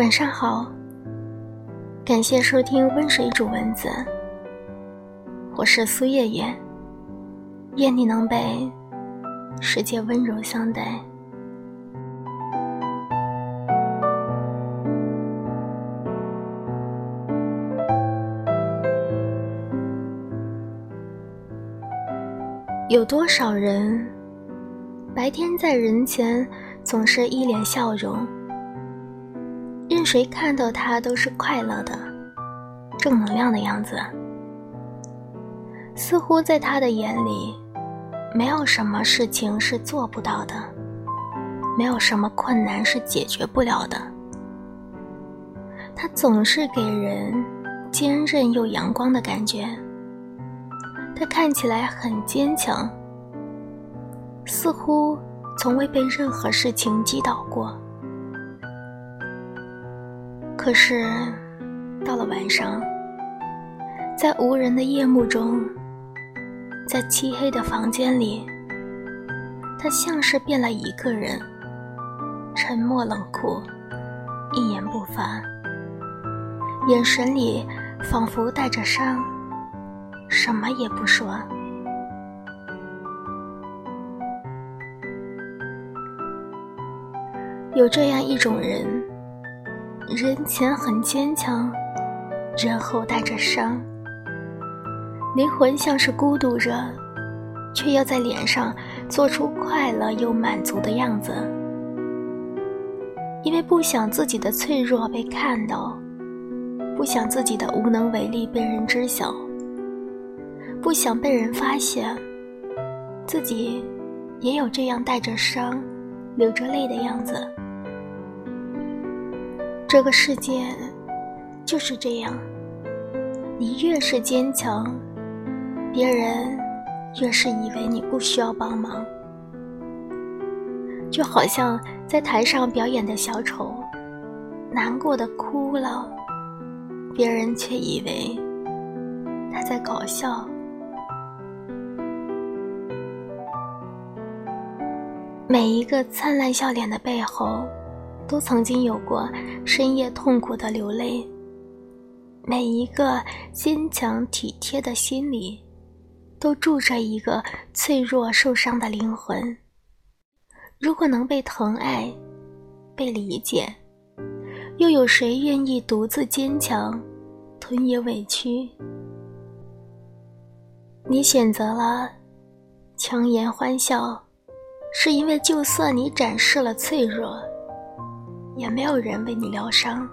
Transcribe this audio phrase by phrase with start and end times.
[0.00, 0.64] 晚上好，
[2.06, 3.86] 感谢收听温水煮蚊子，
[5.54, 6.42] 我是苏叶叶，
[7.76, 8.66] 愿你能被
[9.60, 10.98] 世界温柔相待。
[22.88, 24.02] 有多少人
[25.14, 26.48] 白天在人前
[26.82, 28.26] 总是一脸笑容？
[30.00, 31.92] 任谁看到他都是快乐的、
[32.98, 34.00] 正能量的样子，
[35.94, 37.54] 似乎在他的眼里，
[38.34, 40.54] 没有什么事情是做不到的，
[41.76, 43.98] 没有什么困难是解决不了的。
[45.94, 47.34] 他总是给人
[47.90, 49.68] 坚韧又阳光的感觉，
[51.14, 52.88] 他看起来很坚强，
[54.46, 55.18] 似乎
[55.58, 57.78] 从未被任何事情击倒过。
[60.62, 61.02] 可是，
[62.04, 62.82] 到了晚上，
[64.14, 65.58] 在无人的夜幕中，
[66.86, 68.46] 在漆黑的房间里，
[69.78, 71.40] 他像是变了一个人，
[72.54, 73.62] 沉默冷酷，
[74.52, 75.40] 一言不发，
[76.88, 77.66] 眼神里
[78.04, 79.18] 仿佛带着伤，
[80.28, 81.38] 什么也不说。
[87.74, 89.09] 有这样一种人。
[90.16, 91.72] 人前很坚强，
[92.58, 93.80] 人后带着伤。
[95.36, 96.72] 灵魂像是孤独着，
[97.72, 98.74] 却要在脸上
[99.08, 101.32] 做出快乐又满足的样子。
[103.44, 105.96] 因为不想自己的脆弱被看到，
[106.96, 109.32] 不想自己的无能为力被人知晓，
[110.82, 112.18] 不想被人发现，
[113.28, 113.84] 自己
[114.40, 115.80] 也有这样带着伤、
[116.34, 117.48] 流着泪的样子。
[119.90, 120.62] 这个世界
[121.64, 122.32] 就是这样，
[123.58, 124.94] 你越是坚强，
[125.92, 126.56] 别人
[127.20, 129.04] 越是以为你不需要帮忙。
[131.10, 133.74] 就好像在台上表演的小丑，
[134.70, 136.08] 难过的哭了，
[137.12, 138.40] 别人却以为
[139.52, 140.48] 他在搞笑。
[145.48, 147.66] 每一个灿烂笑脸的背后。
[148.30, 149.28] 都曾经有过
[149.64, 151.28] 深夜痛苦的流泪。
[152.44, 153.20] 每一个
[153.52, 155.58] 坚强体贴的心里，
[156.38, 157.42] 都住着一个
[157.74, 159.56] 脆弱受伤的灵魂。
[160.78, 162.08] 如果能被疼爱、
[162.94, 163.66] 被理解，
[164.76, 167.02] 又有谁愿意独自坚强、
[167.58, 168.70] 吞咽委屈？
[171.08, 172.08] 你选择了
[172.96, 174.22] 强颜欢笑，
[174.94, 177.36] 是因为就算你展示了脆弱。
[178.60, 180.06] 也没有人为你疗伤。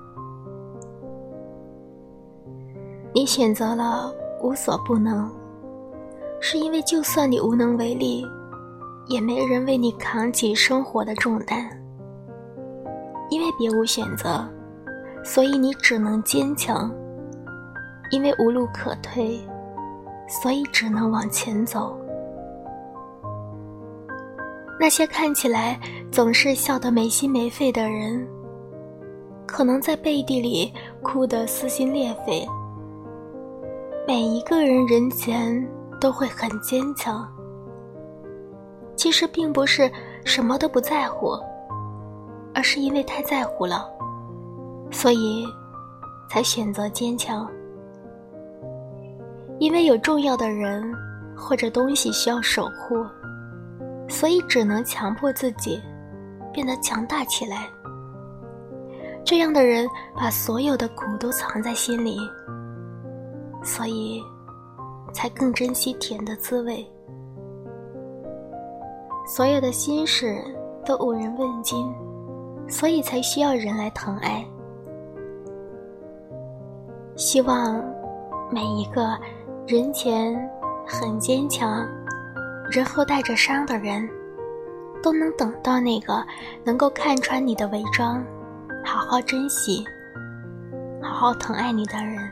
[3.14, 4.10] 你选择了
[4.42, 5.30] 无所不能，
[6.40, 8.26] 是因为就算你无能为力，
[9.08, 11.70] 也没人为你扛起生活的重担。
[13.30, 14.48] 因为别无选择，
[15.26, 16.90] 所以你只能坚强；
[18.12, 19.46] 因为无路可退，
[20.26, 21.98] 所以只能往前走。
[24.80, 25.78] 那些看起来
[26.12, 28.26] 总是笑得没心没肺的人。
[29.48, 30.72] 可能在背地里
[31.02, 32.46] 哭得撕心裂肺。
[34.06, 35.68] 每一个人人前
[36.00, 37.28] 都会很坚强，
[38.96, 39.92] 其实并不是
[40.26, 41.32] 什么都不在乎，
[42.54, 43.90] 而是因为太在乎了，
[44.92, 45.46] 所以
[46.30, 47.50] 才选择坚强。
[49.60, 50.84] 因为有重要的人
[51.36, 53.04] 或者东西需要守护，
[54.08, 55.82] 所以只能强迫自己
[56.54, 57.68] 变得强大起来。
[59.28, 62.18] 这样的人把所有的苦都藏在心里，
[63.62, 64.24] 所以
[65.12, 66.90] 才更珍惜甜的滋味。
[69.28, 70.42] 所有的心事
[70.86, 71.94] 都无人问津，
[72.70, 74.48] 所以才需要人来疼爱。
[77.18, 77.84] 希望
[78.50, 79.20] 每一个
[79.68, 80.34] 人前
[80.88, 81.86] 很坚强，
[82.72, 84.10] 人后带着伤的人，
[85.04, 86.26] 都能等到那个
[86.64, 88.24] 能够看穿你的伪装。
[88.88, 89.86] 好好珍惜，
[91.04, 92.32] 好好疼爱你的人。